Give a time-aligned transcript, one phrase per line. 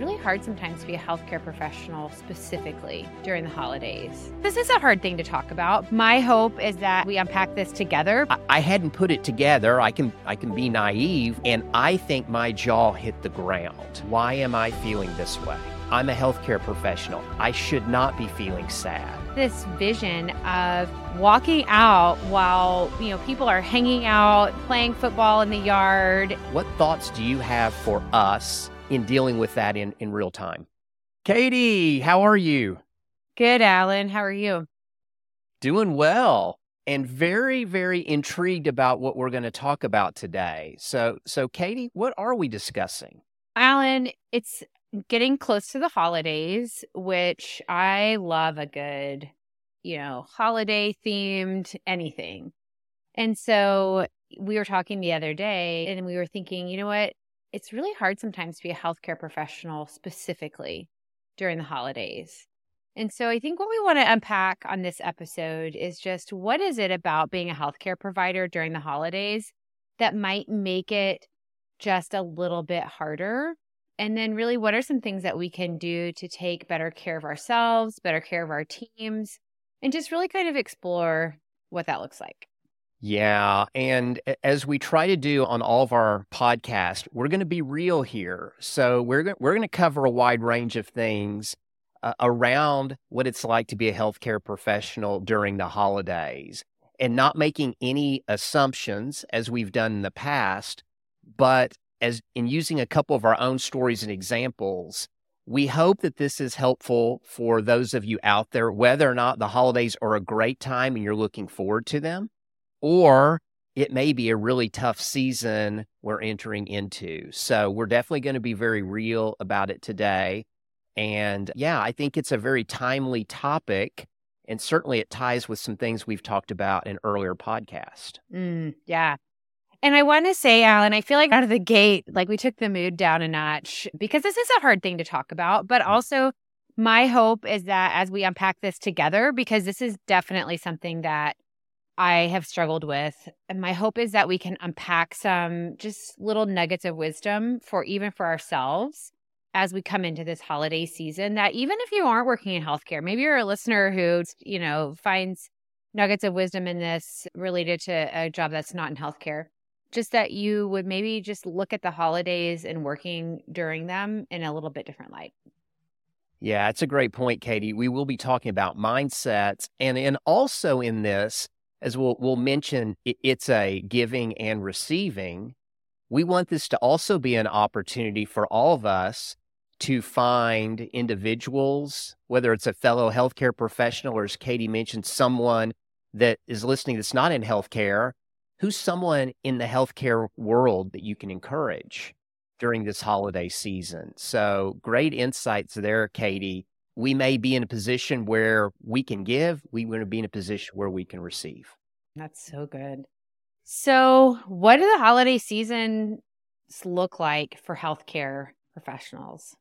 [0.00, 4.32] really hard sometimes to be a healthcare professional specifically during the holidays.
[4.40, 5.92] This is a hard thing to talk about.
[5.92, 8.26] My hope is that we unpack this together.
[8.30, 9.78] I, I hadn't put it together.
[9.78, 14.02] I can I can be naive and I think my jaw hit the ground.
[14.08, 15.58] Why am I feeling this way?
[15.90, 17.22] I'm a healthcare professional.
[17.38, 19.18] I should not be feeling sad.
[19.34, 20.88] This vision of
[21.18, 26.32] walking out while, you know, people are hanging out, playing football in the yard.
[26.52, 30.66] What thoughts do you have for us in dealing with that in, in real time?
[31.24, 32.78] Katie, how are you?
[33.36, 34.08] Good, Alan.
[34.08, 34.66] How are you?
[35.60, 40.76] Doing well and very very intrigued about what we're going to talk about today.
[40.78, 43.22] So so Katie, what are we discussing?
[43.54, 44.62] Alan, it's
[45.08, 49.30] getting close to the holidays, which I love a good,
[49.82, 52.52] you know, holiday themed anything.
[53.14, 54.06] And so
[54.38, 57.12] we were talking the other day and we were thinking, you know what?
[57.52, 60.88] It's really hard sometimes to be a healthcare professional specifically
[61.36, 62.46] during the holidays.
[62.96, 66.60] And so I think what we want to unpack on this episode is just what
[66.60, 69.52] is it about being a healthcare provider during the holidays
[69.98, 71.26] that might make it
[71.78, 73.54] just a little bit harder
[73.98, 77.18] and then, really, what are some things that we can do to take better care
[77.18, 79.38] of ourselves, better care of our teams,
[79.82, 81.36] and just really kind of explore
[81.68, 82.49] what that looks like?
[83.00, 83.64] Yeah.
[83.74, 87.62] And as we try to do on all of our podcasts, we're going to be
[87.62, 88.52] real here.
[88.60, 91.56] So we're, we're going to cover a wide range of things
[92.02, 96.64] uh, around what it's like to be a healthcare professional during the holidays
[96.98, 100.84] and not making any assumptions as we've done in the past,
[101.36, 105.08] but as in using a couple of our own stories and examples,
[105.46, 109.38] we hope that this is helpful for those of you out there, whether or not
[109.38, 112.28] the holidays are a great time and you're looking forward to them,
[112.80, 113.40] or
[113.76, 117.30] it may be a really tough season we're entering into.
[117.32, 120.44] So we're definitely going to be very real about it today.
[120.96, 124.06] And yeah, I think it's a very timely topic.
[124.48, 128.18] And certainly it ties with some things we've talked about in earlier podcast.
[128.34, 129.16] Mm, yeah.
[129.82, 132.36] And I want to say, Alan, I feel like out of the gate, like we
[132.36, 135.66] took the mood down a notch because this is a hard thing to talk about.
[135.66, 135.86] But mm.
[135.86, 136.32] also,
[136.76, 141.36] my hope is that as we unpack this together, because this is definitely something that
[142.00, 146.46] I have struggled with, and my hope is that we can unpack some just little
[146.46, 149.12] nuggets of wisdom for even for ourselves
[149.52, 151.34] as we come into this holiday season.
[151.34, 154.94] That even if you aren't working in healthcare, maybe you're a listener who, you know,
[155.02, 155.50] finds
[155.92, 159.48] nuggets of wisdom in this related to a job that's not in healthcare
[159.92, 164.42] just that you would maybe just look at the holidays and working during them in
[164.42, 165.34] a little bit different light.
[166.40, 167.74] Yeah, it's a great point, Katie.
[167.74, 171.48] We will be talking about mindsets, and and also in this,
[171.82, 175.54] as we'll we'll mention, it's a giving and receiving.
[176.08, 179.36] We want this to also be an opportunity for all of us
[179.80, 185.72] to find individuals, whether it's a fellow healthcare professional or, as Katie mentioned, someone
[186.12, 188.12] that is listening that's not in healthcare
[188.60, 192.14] who's someone in the healthcare world that you can encourage
[192.58, 194.12] during this holiday season?
[194.16, 196.66] So, great insights there, Katie.
[196.96, 200.24] We may be in a position where we can give, we want to be in
[200.24, 201.74] a position where we can receive.
[202.16, 203.04] That's so good.
[203.64, 206.20] So, what do the holiday seasons
[206.84, 209.54] look like for healthcare professionals?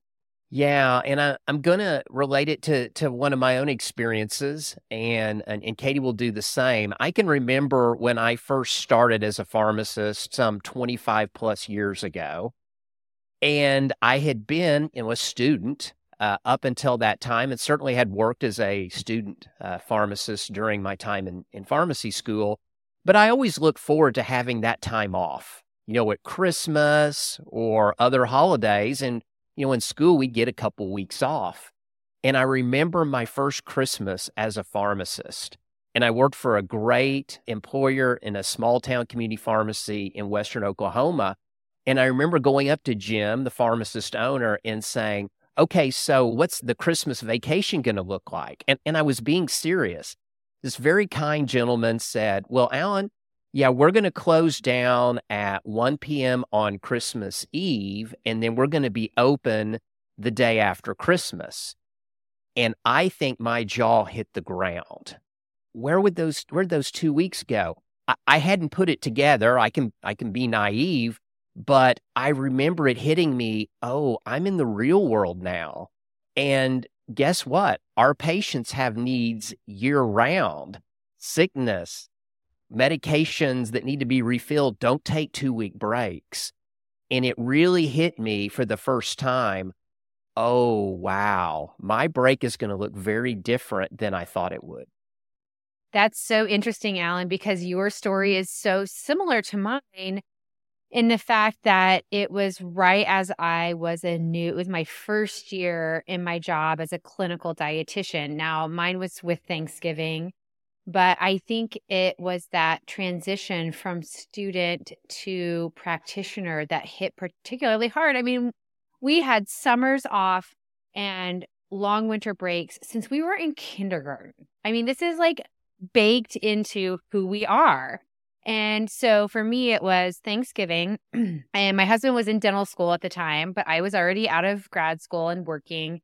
[0.51, 4.75] Yeah, and I, am going to relate it to to one of my own experiences,
[4.89, 6.91] and, and and Katie will do the same.
[6.99, 12.55] I can remember when I first started as a pharmacist some 25 plus years ago,
[13.43, 17.95] and I had been you know, a student uh, up until that time, and certainly
[17.95, 22.59] had worked as a student uh, pharmacist during my time in, in pharmacy school.
[23.05, 27.95] But I always look forward to having that time off, you know, at Christmas or
[27.97, 29.23] other holidays, and
[29.55, 31.71] you know, in school, we'd get a couple weeks off.
[32.23, 35.57] And I remember my first Christmas as a pharmacist.
[35.95, 40.63] And I worked for a great employer in a small town community pharmacy in Western
[40.63, 41.35] Oklahoma.
[41.85, 45.29] And I remember going up to Jim, the pharmacist owner, and saying,
[45.59, 48.63] Okay, so what's the Christmas vacation going to look like?
[48.65, 50.15] And, and I was being serious.
[50.63, 53.11] This very kind gentleman said, Well, Alan,
[53.51, 56.45] yeah, we're going to close down at 1 p.m.
[56.53, 59.79] on Christmas Eve, and then we're going to be open
[60.17, 61.75] the day after Christmas.
[62.55, 65.17] And I think my jaw hit the ground.
[65.73, 67.83] Where would those where'd those two weeks go?
[68.07, 69.59] I, I hadn't put it together.
[69.59, 71.19] I can I can be naive,
[71.55, 73.69] but I remember it hitting me.
[73.81, 75.89] Oh, I'm in the real world now.
[76.35, 77.81] And guess what?
[77.97, 80.81] Our patients have needs year round.
[81.17, 82.09] Sickness,
[82.73, 86.53] medications that need to be refilled don't take two week breaks.
[87.11, 89.73] And it really hit me for the first time.
[90.35, 94.85] oh, wow, my break is going to look very different than I thought it would.
[95.91, 100.21] That's so interesting, Alan, because your story is so similar to mine
[100.91, 104.83] in the fact that it was right as I was a new, it was my
[104.83, 108.31] first year in my job as a clinical dietitian.
[108.31, 110.33] Now, mine was with Thanksgiving,
[110.87, 118.15] but I think it was that transition from student to practitioner that hit particularly hard.
[118.15, 118.51] I mean,
[118.99, 120.55] we had summers off
[120.95, 124.33] and long winter breaks since we were in kindergarten.
[124.65, 125.41] I mean, this is like
[125.93, 128.01] baked into who we are.
[128.45, 130.99] And so for me, it was Thanksgiving.
[131.13, 134.45] and my husband was in dental school at the time, but I was already out
[134.45, 136.01] of grad school and working.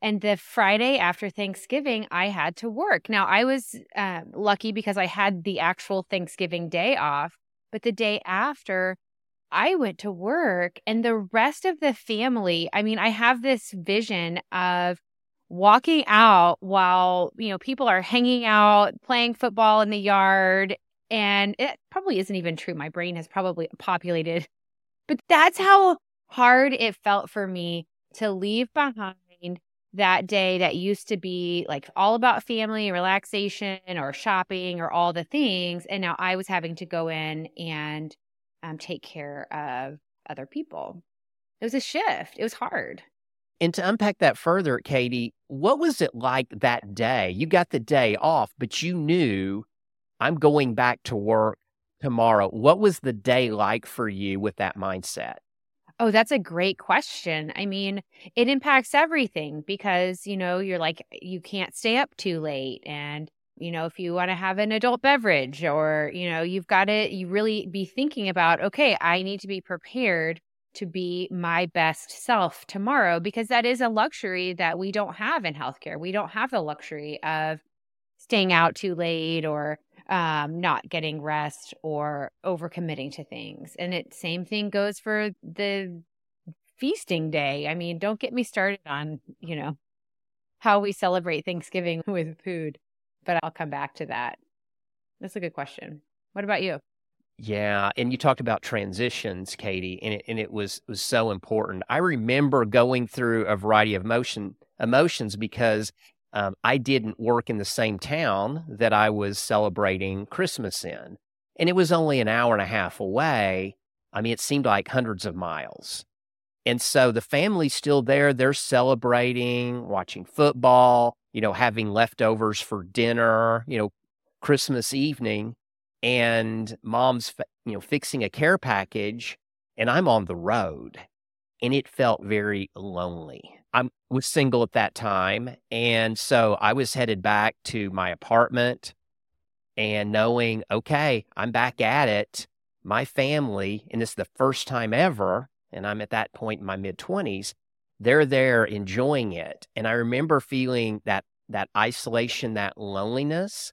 [0.00, 3.08] And the Friday after Thanksgiving, I had to work.
[3.08, 7.34] Now, I was uh, lucky because I had the actual Thanksgiving day off.
[7.70, 8.96] But the day after,
[9.52, 13.72] I went to work and the rest of the family, I mean, I have this
[13.74, 14.98] vision of
[15.48, 20.76] walking out while, you know, people are hanging out, playing football in the yard.
[21.12, 22.74] And it probably isn't even true.
[22.74, 24.48] My brain has probably populated,
[25.08, 25.98] but that's how
[26.28, 29.60] hard it felt for me to leave behind
[29.94, 35.12] that day that used to be like all about family relaxation or shopping or all
[35.12, 35.84] the things.
[35.84, 38.16] And now I was having to go in and
[38.62, 39.98] um, take care of
[40.30, 41.02] other people.
[41.60, 42.38] It was a shift.
[42.38, 43.02] It was hard.
[43.60, 47.30] And to unpack that further, Katie, what was it like that day?
[47.30, 49.64] You got the day off, but you knew
[50.22, 51.58] I'm going back to work
[52.00, 52.48] tomorrow.
[52.48, 55.36] What was the day like for you with that mindset?
[55.98, 57.52] Oh, that's a great question.
[57.54, 58.02] I mean,
[58.34, 62.82] it impacts everything because, you know, you're like, you can't stay up too late.
[62.86, 66.66] And you know, if you want to have an adult beverage or, you know, you've
[66.66, 70.40] got to you really be thinking about, okay, I need to be prepared
[70.74, 75.44] to be my best self tomorrow because that is a luxury that we don't have
[75.44, 76.00] in healthcare.
[76.00, 77.60] We don't have the luxury of
[78.16, 79.78] staying out too late or
[80.08, 83.76] um, not getting rest or overcommitting to things.
[83.78, 86.02] And it same thing goes for the
[86.76, 87.68] feasting day.
[87.68, 89.76] I mean, don't get me started on, you know,
[90.58, 92.78] how we celebrate Thanksgiving with food
[93.24, 94.38] but I'll come back to that.
[95.20, 96.02] That's a good question.
[96.32, 96.80] What about you?
[97.38, 101.82] Yeah, and you talked about transitions, Katie, and it, and it was was so important.
[101.88, 105.92] I remember going through a variety of emotion emotions because
[106.32, 111.18] um, I didn't work in the same town that I was celebrating Christmas in,
[111.58, 113.76] and it was only an hour and a half away.
[114.12, 116.04] I mean, it seemed like hundreds of miles.
[116.64, 118.32] And so the family's still there.
[118.32, 123.90] They're celebrating, watching football you know, having leftovers for dinner, you know,
[124.40, 125.54] Christmas evening,
[126.02, 127.32] and mom's,
[127.64, 129.38] you know, fixing a care package,
[129.76, 130.98] and I'm on the road.
[131.62, 133.42] And it felt very lonely.
[133.72, 135.56] I was single at that time.
[135.70, 138.94] And so I was headed back to my apartment
[139.76, 142.46] and knowing, okay, I'm back at it.
[142.84, 146.66] My family, and this is the first time ever, and I'm at that point in
[146.66, 147.54] my mid 20s,
[148.00, 149.68] they're there enjoying it.
[149.76, 153.72] And I remember feeling that that isolation, that loneliness.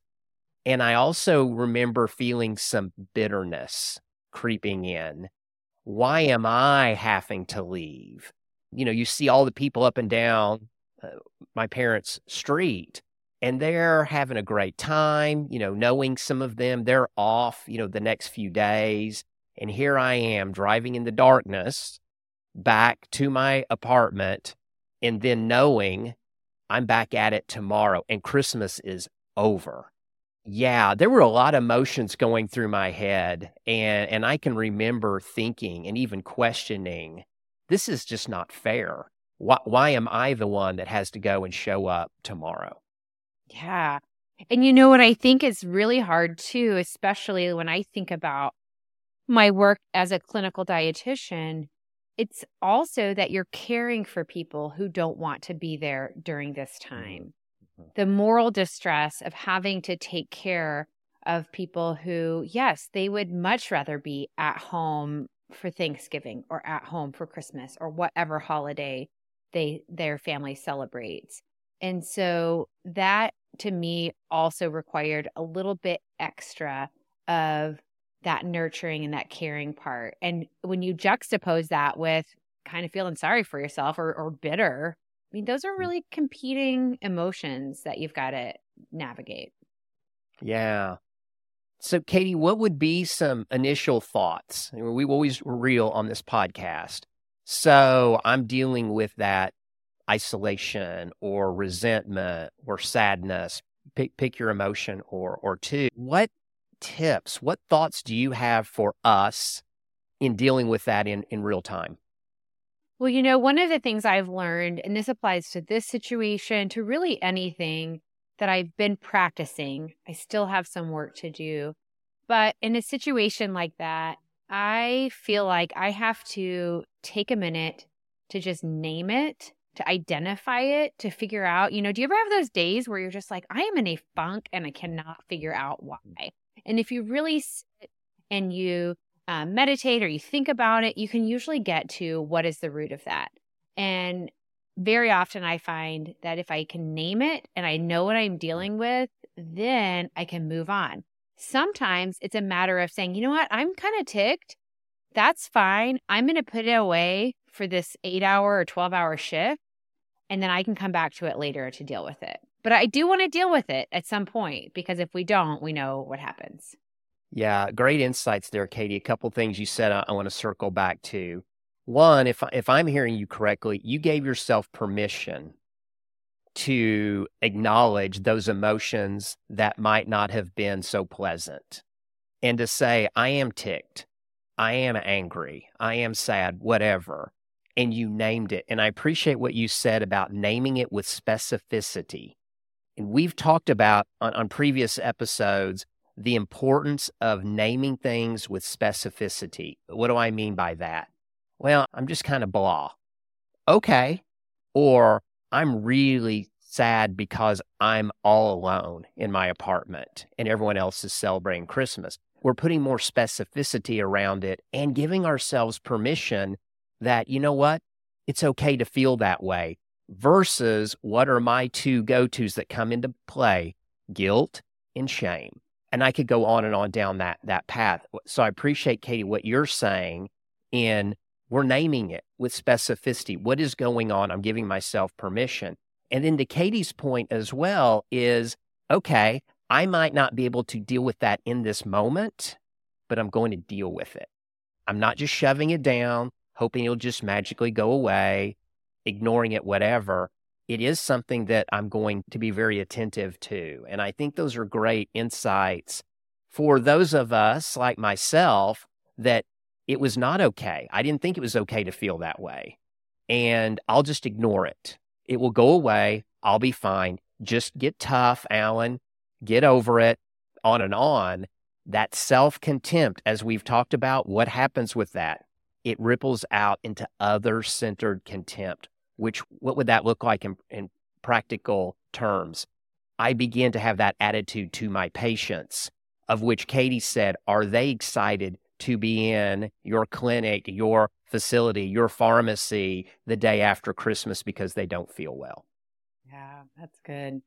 [0.65, 3.99] And I also remember feeling some bitterness
[4.31, 5.29] creeping in.
[5.83, 8.31] Why am I having to leave?
[8.71, 10.69] You know, you see all the people up and down
[11.01, 11.07] uh,
[11.55, 13.01] my parents' street
[13.41, 17.77] and they're having a great time, you know, knowing some of them, they're off, you
[17.77, 19.23] know, the next few days.
[19.57, 21.99] And here I am driving in the darkness
[22.55, 24.55] back to my apartment
[25.01, 26.15] and then knowing
[26.69, 29.07] I'm back at it tomorrow and Christmas is
[29.37, 29.91] over.
[30.45, 34.55] Yeah, there were a lot of emotions going through my head and and I can
[34.55, 37.23] remember thinking and even questioning
[37.69, 39.05] this is just not fair.
[39.37, 42.81] Why why am I the one that has to go and show up tomorrow?
[43.47, 43.99] Yeah.
[44.49, 48.53] And you know what I think is really hard too, especially when I think about
[49.27, 51.67] my work as a clinical dietitian,
[52.17, 56.77] it's also that you're caring for people who don't want to be there during this
[56.81, 56.95] mm-hmm.
[56.95, 57.33] time.
[57.79, 57.89] Mm-hmm.
[57.95, 60.87] The moral distress of having to take care
[61.25, 66.83] of people who, yes, they would much rather be at home for Thanksgiving or at
[66.83, 69.07] home for Christmas or whatever holiday
[69.53, 71.41] they their family celebrates.
[71.81, 76.89] And so that to me also required a little bit extra
[77.27, 77.79] of
[78.23, 80.15] that nurturing and that caring part.
[80.21, 82.25] And when you juxtapose that with
[82.65, 84.97] kind of feeling sorry for yourself or, or bitter,
[85.31, 85.79] I mean, those are mm.
[85.79, 88.53] really competing emotions that you've got to
[88.91, 89.53] navigate.
[90.41, 90.97] Yeah.
[91.81, 94.69] So, Katie, what would be some initial thoughts?
[94.73, 97.03] We always real on this podcast.
[97.45, 99.53] So, I'm dealing with that
[100.09, 103.61] isolation or resentment or sadness.
[103.95, 105.87] Pick, pick your emotion or, or two.
[105.95, 106.29] What
[106.81, 109.63] tips, what thoughts do you have for us
[110.19, 111.97] in dealing with that in, in real time?
[112.99, 116.67] Well, you know, one of the things I've learned, and this applies to this situation,
[116.69, 118.01] to really anything
[118.39, 121.73] that I've been practicing, I still have some work to do.
[122.27, 124.17] But in a situation like that,
[124.49, 127.85] I feel like I have to take a minute
[128.29, 132.15] to just name it, to identify it, to figure out, you know, do you ever
[132.15, 135.23] have those days where you're just like, I am in a funk and I cannot
[135.27, 136.31] figure out why?
[136.65, 137.89] And if you really sit
[138.29, 138.95] and you
[139.27, 142.71] uh, meditate or you think about it, you can usually get to what is the
[142.71, 143.29] root of that.
[143.77, 144.31] And
[144.79, 148.37] very often I find that if I can name it and I know what I'm
[148.37, 151.03] dealing with, then I can move on.
[151.35, 154.55] Sometimes it's a matter of saying, you know what, I'm kind of ticked.
[155.13, 155.99] That's fine.
[156.07, 159.59] I'm going to put it away for this eight hour or 12 hour shift,
[160.29, 162.37] and then I can come back to it later to deal with it.
[162.63, 165.61] But I do want to deal with it at some point because if we don't,
[165.61, 166.75] we know what happens.
[167.31, 168.95] Yeah, great insights there, Katie.
[168.95, 171.43] A couple things you said I, I want to circle back to.
[171.89, 175.55] One, if if I'm hearing you correctly, you gave yourself permission
[176.53, 181.81] to acknowledge those emotions that might not have been so pleasant
[182.43, 184.05] and to say, I am ticked,
[184.55, 187.33] I am angry, I am sad, whatever.
[187.75, 188.65] And you named it.
[188.69, 192.35] And I appreciate what you said about naming it with specificity.
[192.97, 199.77] And we've talked about on, on previous episodes the importance of naming things with specificity.
[199.87, 201.07] What do I mean by that?
[201.59, 202.91] Well, I'm just kind of blah.
[203.67, 204.23] Okay.
[204.73, 211.11] Or I'm really sad because I'm all alone in my apartment and everyone else is
[211.13, 212.17] celebrating Christmas.
[212.41, 216.57] We're putting more specificity around it and giving ourselves permission
[217.01, 217.81] that, you know what?
[218.27, 222.91] It's okay to feel that way versus what are my two go tos that come
[222.91, 223.75] into play
[224.13, 224.61] guilt
[224.95, 225.59] and shame
[225.91, 228.05] and I could go on and on down that that path.
[228.25, 230.29] So I appreciate Katie what you're saying
[230.71, 231.15] in
[231.49, 233.39] we're naming it with specificity.
[233.39, 234.31] What is going on?
[234.31, 235.77] I'm giving myself permission.
[236.11, 238.55] And then to Katie's point as well is
[238.91, 242.57] okay, I might not be able to deal with that in this moment,
[243.07, 244.27] but I'm going to deal with it.
[244.87, 248.55] I'm not just shoving it down, hoping it'll just magically go away,
[249.05, 250.31] ignoring it, whatever
[250.69, 253.85] it is something that I'm going to be very attentive to.
[253.89, 256.03] And I think those are great insights
[256.47, 258.85] for those of us like myself
[259.17, 259.45] that
[259.89, 260.87] it was not okay.
[260.93, 262.77] I didn't think it was okay to feel that way.
[263.27, 264.99] And I'll just ignore it.
[265.25, 266.25] It will go away.
[266.43, 267.19] I'll be fine.
[267.41, 268.99] Just get tough, Alan.
[269.43, 270.19] Get over it,
[270.63, 271.47] on and on.
[271.87, 275.45] That self contempt, as we've talked about, what happens with that?
[275.83, 280.89] It ripples out into other centered contempt which what would that look like in, in
[281.21, 282.65] practical terms?
[283.17, 285.91] I begin to have that attitude to my patients,
[286.29, 292.09] of which Katie said, Are they excited to be in your clinic, your facility, your
[292.09, 295.65] pharmacy the day after Christmas because they don't feel well?
[296.25, 297.41] Yeah, that's good.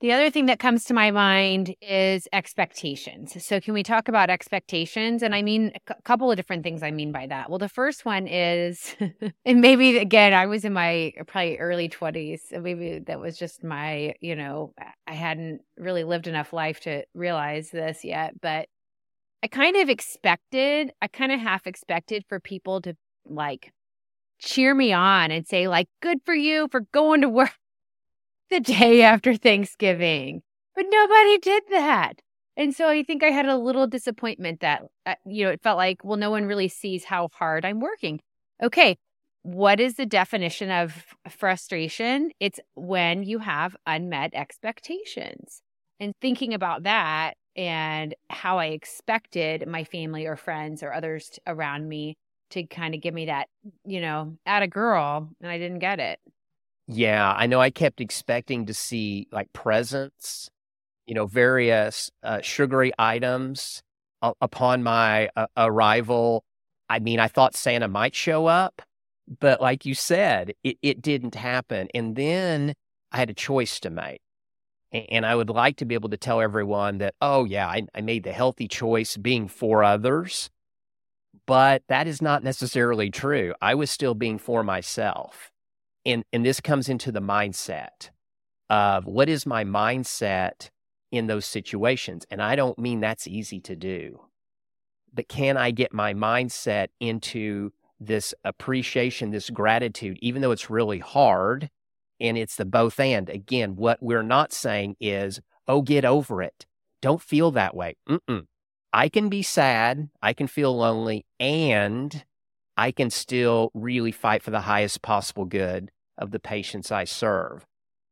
[0.00, 3.44] The other thing that comes to my mind is expectations.
[3.44, 5.22] So, can we talk about expectations?
[5.22, 7.50] And I mean, a couple of different things I mean by that.
[7.50, 8.96] Well, the first one is,
[9.44, 12.40] and maybe again, I was in my probably early 20s.
[12.48, 14.72] So maybe that was just my, you know,
[15.06, 18.40] I hadn't really lived enough life to realize this yet.
[18.40, 18.68] But
[19.42, 22.94] I kind of expected, I kind of half expected for people to
[23.24, 23.72] like
[24.38, 27.54] cheer me on and say, like, good for you for going to work
[28.50, 30.42] the day after Thanksgiving.
[30.74, 32.14] But nobody did that.
[32.56, 35.78] And so I think I had a little disappointment that, uh, you know, it felt
[35.78, 38.20] like, well, no one really sees how hard I'm working.
[38.62, 38.98] Okay.
[39.42, 42.30] What is the definition of frustration?
[42.40, 45.62] It's when you have unmet expectations.
[45.98, 51.88] And thinking about that and how I expected my family or friends or others around
[51.88, 52.16] me
[52.50, 53.48] to kind of give me that,
[53.84, 56.18] you know, at a girl, and I didn't get it.
[56.88, 60.50] Yeah, I know I kept expecting to see like presents,
[61.06, 63.82] you know, various uh, sugary items
[64.22, 66.44] uh, upon my uh, arrival.
[66.88, 68.82] I mean, I thought Santa might show up,
[69.38, 71.88] but like you said, it, it didn't happen.
[71.94, 72.74] And then
[73.12, 74.20] I had a choice to make.
[74.92, 78.00] And I would like to be able to tell everyone that, oh, yeah, I, I
[78.00, 80.50] made the healthy choice being for others.
[81.46, 83.54] But that is not necessarily true.
[83.60, 85.50] I was still being for myself
[86.04, 88.10] and and this comes into the mindset
[88.68, 90.70] of what is my mindset
[91.10, 94.20] in those situations and i don't mean that's easy to do
[95.12, 100.98] but can i get my mindset into this appreciation this gratitude even though it's really
[101.00, 101.68] hard
[102.20, 103.28] And it's the both and.
[103.28, 106.66] Again, what we're not saying is, oh, get over it.
[107.00, 107.96] Don't feel that way.
[108.08, 108.46] Mm-mm.
[108.92, 110.10] I can be sad.
[110.20, 112.24] I can feel lonely and
[112.76, 117.66] I can still really fight for the highest possible good of the patients I serve.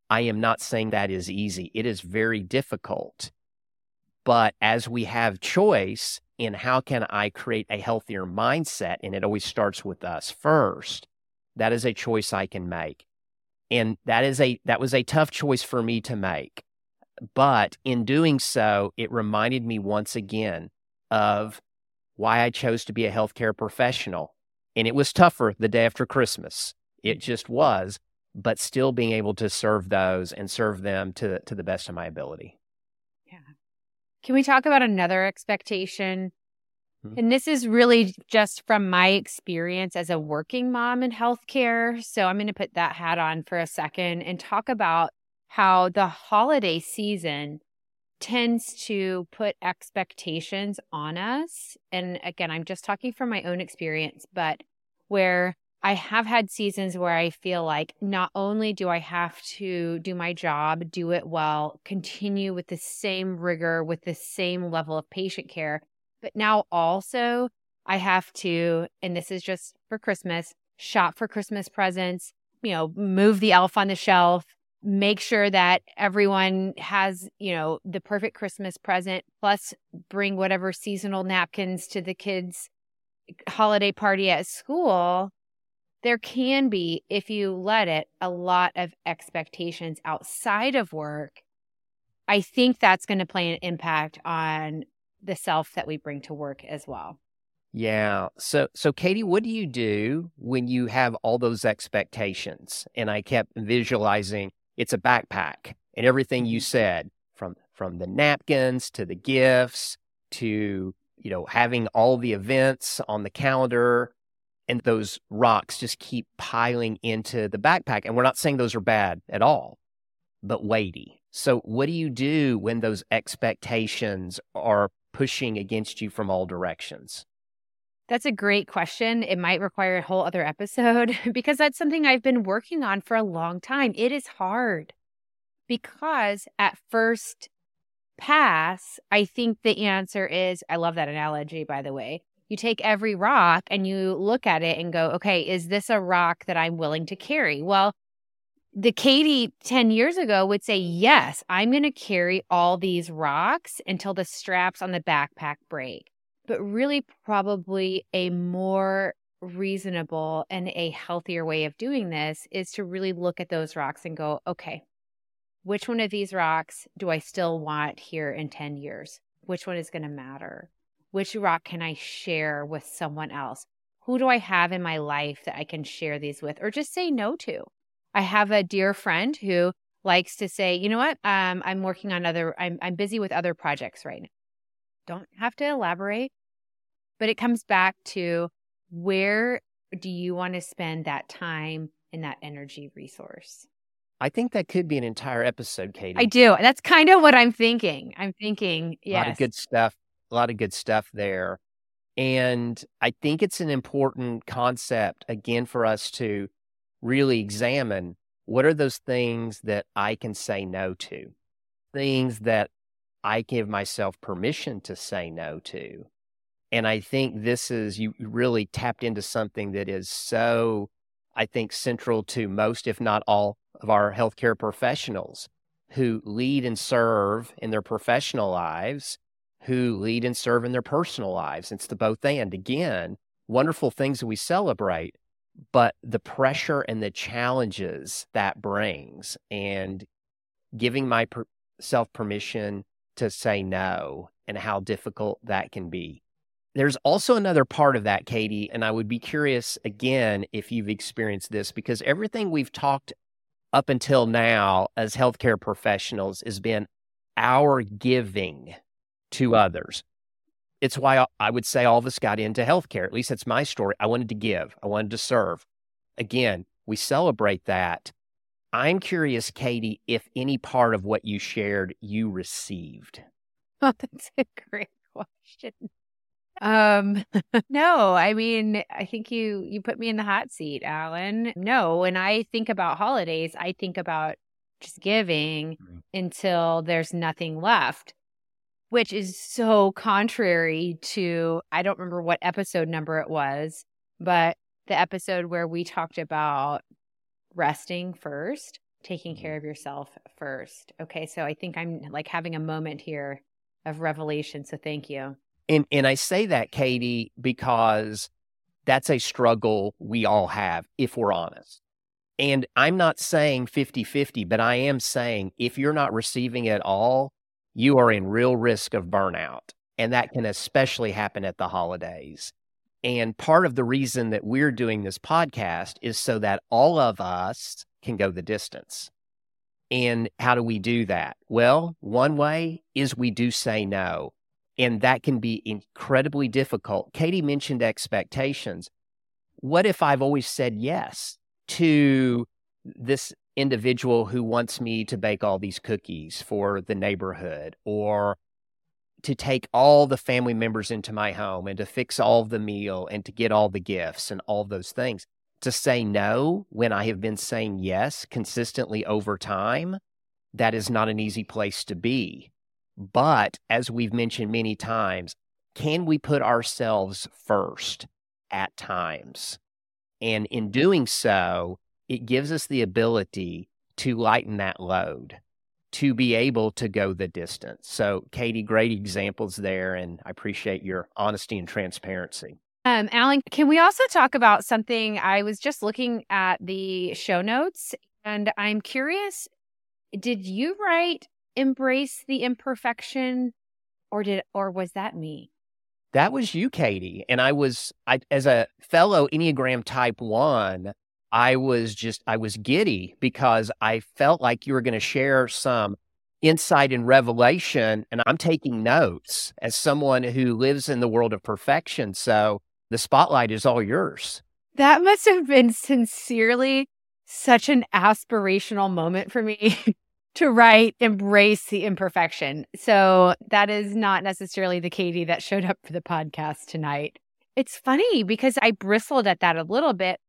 [0.09, 1.71] I am not saying that is easy.
[1.75, 3.31] It is very difficult.
[4.25, 9.25] But as we have choice in how can I create a healthier mindset, and it
[9.25, 11.09] always starts with us first,
[11.57, 13.08] that is a choice I can make.
[13.71, 16.65] And that is a that was a tough choice for me to make.
[17.35, 20.71] But in doing so, it reminded me once again
[21.11, 21.61] of
[22.17, 24.35] why I chose to be a healthcare professional.
[24.77, 26.75] And it was tougher the day after Christmas.
[27.03, 27.21] It mm-hmm.
[27.21, 27.99] just was,
[28.35, 31.95] but still being able to serve those and serve them to, to the best of
[31.95, 32.59] my ability.
[33.27, 33.39] Yeah.
[34.23, 36.33] Can we talk about another expectation?
[37.07, 37.19] Mm-hmm.
[37.19, 42.03] And this is really just from my experience as a working mom in healthcare.
[42.03, 45.11] So I'm going to put that hat on for a second and talk about
[45.49, 47.61] how the holiday season
[48.21, 51.77] tends to put expectations on us.
[51.93, 54.63] And again, I'm just talking from my own experience, but
[55.07, 60.01] where I have had seasons where I feel like not only do I have to
[60.01, 64.99] do my job, do it well, continue with the same rigor, with the same level
[64.99, 65.81] of patient care,
[66.23, 67.49] but now also
[67.87, 72.33] I have to, and this is just for Christmas, shop for Christmas presents,
[72.63, 74.45] you know, move the elf on the shelf,
[74.83, 79.75] make sure that everyone has, you know, the perfect Christmas present, plus
[80.09, 82.69] bring whatever seasonal napkins to the kids'
[83.49, 85.31] holiday party at school.
[86.03, 91.43] There can be, if you let it, a lot of expectations outside of work.
[92.29, 94.85] I think that's going to play an impact on
[95.23, 97.19] the self that we bring to work as well.
[97.73, 98.29] Yeah.
[98.39, 102.87] So so Katie, what do you do when you have all those expectations?
[102.95, 106.65] And I kept visualizing it's a backpack and everything you mm-hmm.
[106.65, 109.99] said from from the napkins to the gifts
[110.31, 114.13] to you know having all the events on the calendar
[114.69, 118.81] and those rocks just keep piling into the backpack and we're not saying those are
[118.81, 119.79] bad at all
[120.43, 126.31] but weighty so what do you do when those expectations are pushing against you from
[126.31, 127.25] all directions
[128.09, 129.23] that's a great question.
[129.23, 133.17] It might require a whole other episode because that's something I've been working on for
[133.17, 133.93] a long time.
[133.97, 134.95] It is hard
[135.69, 137.51] because at first
[138.19, 142.23] pass, I think the answer is I love that analogy, by the way.
[142.49, 146.01] You take every rock and you look at it and go, okay, is this a
[146.01, 147.63] rock that I'm willing to carry?
[147.63, 147.93] Well,
[148.81, 153.81] the Katie 10 years ago would say, yes, I'm going to carry all these rocks
[153.87, 156.13] until the straps on the backpack break
[156.49, 162.83] but really probably a more reasonable and a healthier way of doing this is to
[162.83, 164.83] really look at those rocks and go, okay,
[165.63, 169.21] which one of these rocks do I still want here in 10 years?
[169.43, 170.71] Which one is going to matter?
[171.11, 173.65] Which rock can I share with someone else?
[174.07, 176.95] Who do I have in my life that I can share these with or just
[176.95, 177.65] say no to?
[178.19, 179.71] I have a dear friend who
[180.03, 181.19] likes to say, you know what?
[181.23, 184.29] Um, I'm working on other, I'm, I'm busy with other projects right now.
[185.07, 186.33] Don't have to elaborate.
[187.21, 188.49] But it comes back to
[188.91, 189.61] where
[189.97, 193.69] do you want to spend that time and that energy resource?
[194.21, 196.19] I think that could be an entire episode, Katie.
[196.19, 196.57] I do.
[196.61, 198.15] That's kind of what I'm thinking.
[198.17, 199.15] I'm thinking, yes.
[199.15, 199.95] A lot of good stuff.
[200.33, 201.61] A lot of good stuff there.
[202.17, 206.49] And I think it's an important concept, again, for us to
[207.03, 211.33] really examine what are those things that I can say no to,
[211.93, 212.71] things that
[213.23, 216.07] I give myself permission to say no to.
[216.71, 220.91] And I think this is, you really tapped into something that is so,
[221.35, 225.49] I think, central to most, if not all, of our healthcare professionals
[225.93, 229.19] who lead and serve in their professional lives,
[229.63, 231.73] who lead and serve in their personal lives.
[231.73, 232.53] It's the both and.
[232.53, 235.17] Again, wonderful things that we celebrate,
[235.73, 240.05] but the pressure and the challenges that brings and
[240.77, 242.85] giving myself permission
[243.17, 246.23] to say no and how difficult that can be.
[246.75, 250.89] There's also another part of that, Katie, and I would be curious again if you've
[250.89, 253.13] experienced this because everything we've talked
[253.73, 256.87] up until now as healthcare professionals has been
[257.37, 258.75] our giving
[259.33, 260.05] to others.
[260.81, 263.05] It's why I would say all of us got into healthcare.
[263.05, 263.95] At least that's my story.
[263.99, 265.67] I wanted to give, I wanted to serve.
[266.17, 268.13] Again, we celebrate that.
[268.73, 273.23] I'm curious, Katie, if any part of what you shared you received.
[273.81, 275.71] Oh, that's a great question.
[276.61, 277.25] Um,
[277.71, 281.53] no, I mean, I think you you put me in the hot seat, Alan.
[281.55, 284.35] No, when I think about holidays, I think about
[284.81, 285.99] just giving mm-hmm.
[286.13, 288.15] until there's nothing left,
[288.91, 293.85] which is so contrary to I don't remember what episode number it was,
[294.21, 296.83] but the episode where we talked about
[297.55, 299.59] resting first, taking care mm-hmm.
[299.59, 300.93] of yourself first.
[301.01, 303.43] Okay, so I think I'm like having a moment here
[303.85, 305.37] of revelation, so thank you.
[305.69, 308.31] And and I say that, Katie, because
[308.87, 311.83] that's a struggle we all have if we're honest.
[312.39, 316.81] And I'm not saying 50 50, but I am saying if you're not receiving it
[316.83, 317.33] all,
[317.75, 319.71] you are in real risk of burnout.
[319.97, 322.53] And that can especially happen at the holidays.
[323.05, 327.21] And part of the reason that we're doing this podcast is so that all of
[327.21, 329.11] us can go the distance.
[329.91, 331.37] And how do we do that?
[331.49, 334.33] Well, one way is we do say no.
[334.77, 337.13] And that can be incredibly difficult.
[337.13, 338.91] Katie mentioned expectations.
[339.57, 342.47] What if I've always said yes to
[342.85, 348.39] this individual who wants me to bake all these cookies for the neighborhood or
[349.23, 353.09] to take all the family members into my home and to fix all the meal
[353.11, 355.27] and to get all the gifts and all those things?
[355.63, 359.99] To say no when I have been saying yes consistently over time,
[360.55, 362.53] that is not an easy place to be.
[362.97, 365.35] But as we've mentioned many times,
[365.75, 368.07] can we put ourselves first
[368.53, 369.59] at times?
[370.21, 373.69] And in doing so, it gives us the ability
[373.99, 375.41] to lighten that load,
[375.93, 377.89] to be able to go the distance.
[377.89, 379.95] So, Katie, great examples there.
[379.95, 382.59] And I appreciate your honesty and transparency.
[382.85, 385.19] Um, Alan, can we also talk about something?
[385.19, 387.95] I was just looking at the show notes
[388.25, 389.49] and I'm curious
[390.19, 393.53] did you write embrace the imperfection
[394.11, 395.51] or did or was that me?
[396.13, 397.25] That was you, Katie.
[397.29, 400.93] And I was I as a fellow Enneagram type 1,
[401.33, 405.49] I was just I was giddy because I felt like you were going to share
[405.49, 405.97] some
[406.41, 411.43] insight and revelation and I'm taking notes as someone who lives in the world of
[411.43, 412.15] perfection.
[412.15, 412.61] So
[412.91, 414.43] the spotlight is all yours.
[414.77, 416.89] That must have been sincerely
[417.27, 419.77] such an aspirational moment for me
[420.37, 422.65] to write embrace the imperfection.
[422.77, 427.19] So that is not necessarily the Katie that showed up for the podcast tonight.
[427.57, 430.21] It's funny because I bristled at that a little bit.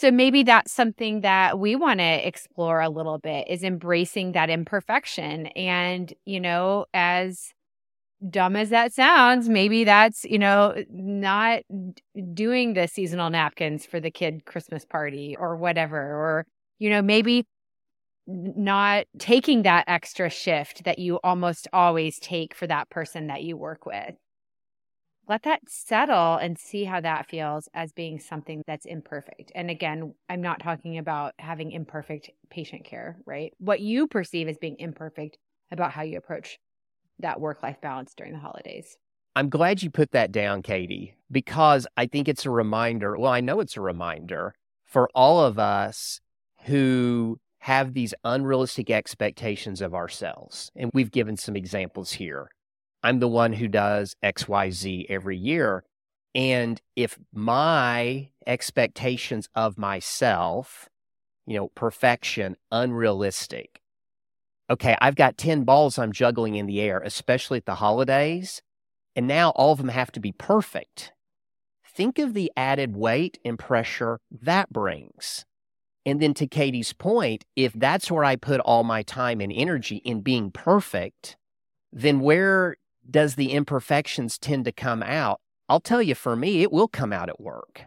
[0.00, 4.48] So maybe that's something that we want to explore a little bit is embracing that
[4.48, 5.48] imperfection.
[5.48, 7.52] And, you know, as
[8.30, 11.60] dumb as that sounds, maybe that's, you know, not
[12.32, 15.98] doing the seasonal napkins for the kid Christmas party or whatever.
[16.00, 16.46] Or,
[16.78, 17.44] you know, maybe
[18.26, 23.54] not taking that extra shift that you almost always take for that person that you
[23.58, 24.14] work with.
[25.30, 29.52] Let that settle and see how that feels as being something that's imperfect.
[29.54, 33.52] And again, I'm not talking about having imperfect patient care, right?
[33.58, 35.38] What you perceive as being imperfect
[35.70, 36.58] about how you approach
[37.20, 38.96] that work life balance during the holidays.
[39.36, 43.16] I'm glad you put that down, Katie, because I think it's a reminder.
[43.16, 44.52] Well, I know it's a reminder
[44.84, 46.20] for all of us
[46.64, 50.72] who have these unrealistic expectations of ourselves.
[50.74, 52.50] And we've given some examples here.
[53.02, 55.84] I'm the one who does XYZ every year.
[56.34, 60.88] And if my expectations of myself,
[61.46, 63.80] you know, perfection, unrealistic,
[64.68, 68.62] okay, I've got 10 balls I'm juggling in the air, especially at the holidays.
[69.16, 71.12] And now all of them have to be perfect.
[71.84, 75.44] Think of the added weight and pressure that brings.
[76.06, 79.96] And then to Katie's point, if that's where I put all my time and energy
[79.96, 81.36] in being perfect,
[81.92, 82.76] then where
[83.08, 85.40] does the imperfections tend to come out?
[85.68, 87.84] I'll tell you, for me, it will come out at work.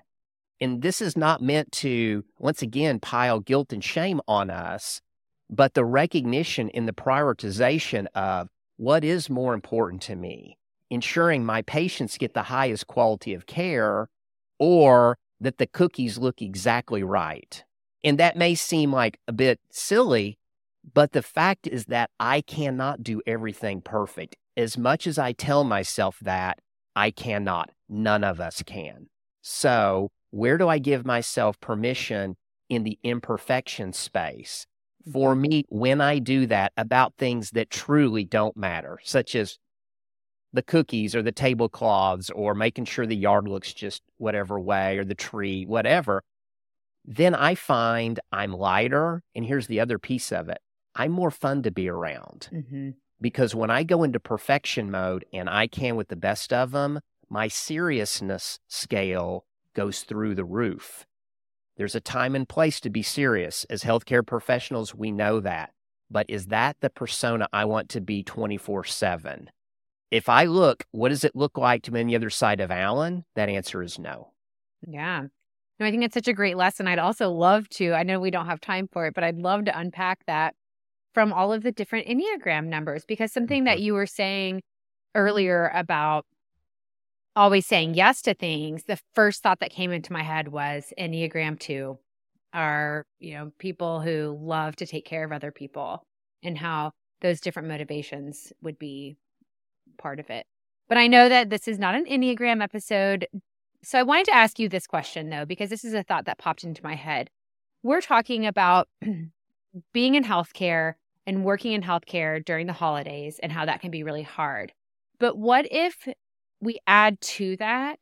[0.62, 5.02] And this is not meant to, once again, pile guilt and shame on us,
[5.50, 8.48] but the recognition in the prioritization of
[8.78, 10.58] what is more important to me,
[10.90, 14.10] ensuring my patients get the highest quality of care
[14.60, 17.64] or that the cookies look exactly right
[18.04, 20.38] and that may seem like a bit silly,
[20.94, 24.36] but the fact is that I cannot do everything perfect.
[24.56, 26.60] As much as I tell myself that,
[26.96, 27.72] I cannot.
[27.90, 29.08] None of us can.
[29.42, 32.36] So, where do I give myself permission
[32.70, 34.66] in the imperfection space?
[35.12, 39.58] For me, when I do that about things that truly don't matter, such as
[40.54, 45.04] the cookies or the tablecloths or making sure the yard looks just whatever way or
[45.04, 46.24] the tree, whatever,
[47.04, 49.24] then I find I'm lighter.
[49.36, 50.60] And here's the other piece of it
[50.96, 52.50] I'm more fun to be around.
[52.54, 52.92] Mm-hmm.
[53.24, 57.00] Because when I go into perfection mode and I can with the best of them,
[57.30, 61.06] my seriousness scale goes through the roof.
[61.78, 63.66] There's a time and place to be serious.
[63.70, 65.72] As healthcare professionals, we know that.
[66.12, 69.50] But is that the persona I want to be 24 7?
[70.12, 72.72] If I look, what does it look like to be on the other side of
[72.72, 73.24] Alan?
[73.36, 74.34] That answer is no.
[74.86, 75.28] Yeah.
[75.80, 76.90] No, I think it's such a great lesson.
[76.90, 79.64] I'd also love to, I know we don't have time for it, but I'd love
[79.64, 80.56] to unpack that
[81.14, 83.86] from all of the different Enneagram numbers because something that mm-hmm.
[83.86, 84.62] you were saying
[85.16, 86.26] earlier about
[87.36, 91.60] always saying yes to things, the first thought that came into my head was Enneagram
[91.60, 91.98] 2
[92.54, 96.04] are, you know, people who love to take care of other people
[96.44, 99.18] and how those different motivations would be
[99.98, 100.46] part of it.
[100.88, 103.28] But I know that this is not an Enneagram episode.
[103.84, 106.38] So I wanted to ask you this question though, because this is a thought that
[106.38, 107.30] popped into my head.
[107.82, 108.88] We're talking about
[109.94, 110.94] being in healthcare
[111.26, 114.74] and working in healthcare during the holidays and how that can be really hard.
[115.20, 116.08] But what if
[116.60, 118.00] we add to that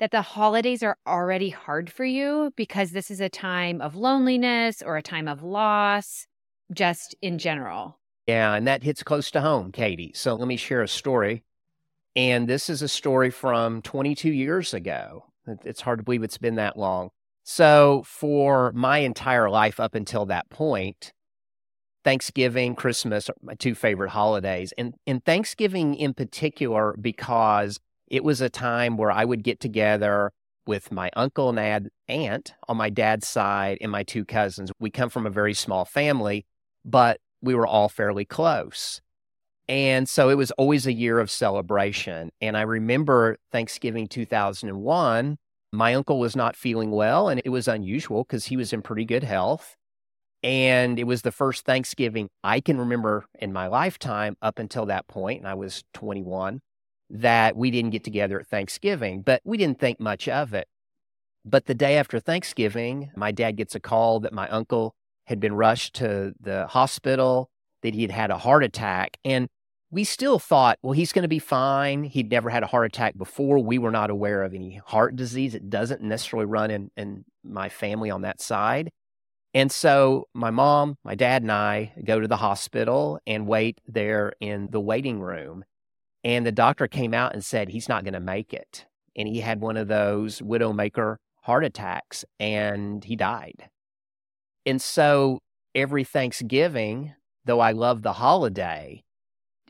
[0.00, 4.82] that the holidays are already hard for you because this is a time of loneliness
[4.82, 6.26] or a time of loss,
[6.72, 7.98] just in general.
[8.26, 10.12] Yeah, and that hits close to home, Katie.
[10.14, 11.44] So let me share a story.
[12.14, 15.24] And this is a story from 22 years ago.
[15.64, 17.10] It's hard to believe it's been that long.
[17.44, 21.14] So, for my entire life up until that point,
[22.08, 24.72] Thanksgiving, Christmas are my two favorite holidays.
[24.78, 30.32] And, and Thanksgiving in particular, because it was a time where I would get together
[30.66, 34.72] with my uncle and aunt on my dad's side and my two cousins.
[34.80, 36.46] We come from a very small family,
[36.82, 39.02] but we were all fairly close.
[39.68, 42.30] And so it was always a year of celebration.
[42.40, 45.36] And I remember Thanksgiving 2001,
[45.74, 49.04] my uncle was not feeling well, and it was unusual because he was in pretty
[49.04, 49.76] good health.
[50.42, 55.08] And it was the first Thanksgiving I can remember in my lifetime up until that
[55.08, 56.60] point, and I was 21
[57.10, 60.68] that we didn't get together at Thanksgiving, but we didn't think much of it.
[61.44, 65.54] But the day after Thanksgiving, my dad gets a call that my uncle had been
[65.54, 67.50] rushed to the hospital,
[67.82, 69.18] that he had had a heart attack.
[69.24, 69.48] And
[69.90, 72.04] we still thought, well, he's going to be fine.
[72.04, 73.58] He'd never had a heart attack before.
[73.58, 75.54] We were not aware of any heart disease.
[75.54, 78.90] It doesn't necessarily run in, in my family on that side.
[79.58, 84.34] And so my mom, my dad, and I go to the hospital and wait there
[84.40, 85.64] in the waiting room.
[86.22, 88.86] And the doctor came out and said he's not going to make it.
[89.16, 93.68] And he had one of those widowmaker heart attacks and he died.
[94.64, 95.40] And so
[95.74, 99.02] every Thanksgiving, though I love the holiday,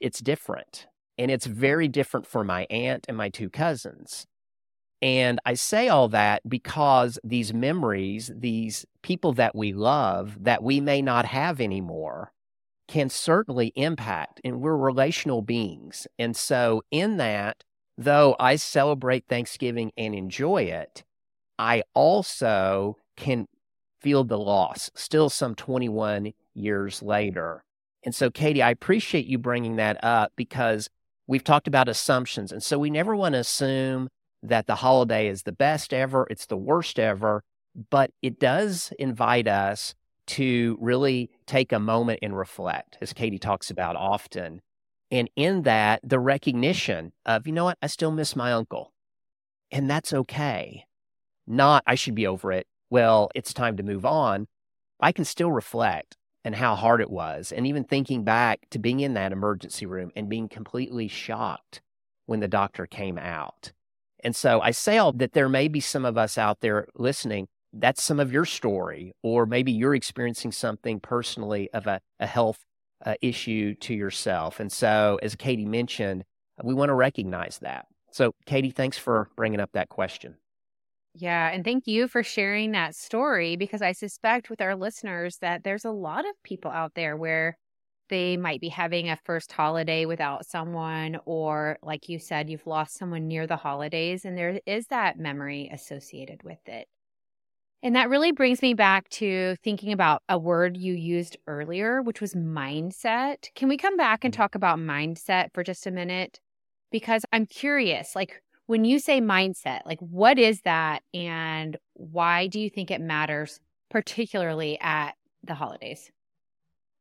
[0.03, 0.87] it's different.
[1.17, 4.27] And it's very different for my aunt and my two cousins.
[5.01, 10.81] And I say all that because these memories, these people that we love that we
[10.81, 12.33] may not have anymore,
[12.89, 16.07] can certainly impact, and we're relational beings.
[16.19, 17.63] And so, in that,
[17.97, 21.05] though I celebrate Thanksgiving and enjoy it,
[21.59, 23.47] I also can
[24.01, 27.63] feel the loss still some 21 years later.
[28.05, 30.89] And so, Katie, I appreciate you bringing that up because
[31.27, 32.51] we've talked about assumptions.
[32.51, 34.09] And so, we never want to assume
[34.43, 37.43] that the holiday is the best ever, it's the worst ever,
[37.91, 39.95] but it does invite us
[40.27, 44.61] to really take a moment and reflect, as Katie talks about often.
[45.11, 48.93] And in that, the recognition of, you know what, I still miss my uncle.
[49.71, 50.85] And that's okay.
[51.47, 52.67] Not, I should be over it.
[52.91, 54.49] Well, it's time to move on.
[55.01, 57.53] I can still reflect and how hard it was.
[57.53, 61.81] And even thinking back to being in that emergency room and being completely shocked
[62.27, 63.73] when the doctor came out.
[64.25, 67.49] And so I say all that there may be some of us out there listening
[67.73, 72.59] that's some of your story, or maybe you're experiencing something personally of a, a health
[73.05, 74.61] uh, issue to yourself.
[74.61, 76.25] And so, as Katie mentioned,
[76.63, 77.87] we want to recognize that.
[78.11, 80.37] So, Katie, thanks for bringing up that question.
[81.15, 81.51] Yeah.
[81.51, 85.85] And thank you for sharing that story because I suspect with our listeners that there's
[85.85, 87.59] a lot of people out there where
[88.09, 92.97] they might be having a first holiday without someone, or like you said, you've lost
[92.97, 96.89] someone near the holidays, and there is that memory associated with it.
[97.83, 102.21] And that really brings me back to thinking about a word you used earlier, which
[102.21, 103.55] was mindset.
[103.55, 104.43] Can we come back and mm-hmm.
[104.43, 106.41] talk about mindset for just a minute?
[106.91, 112.59] Because I'm curious, like when you say mindset, like what is that and why do
[112.59, 115.13] you think it matters, particularly at
[115.45, 116.11] the holidays?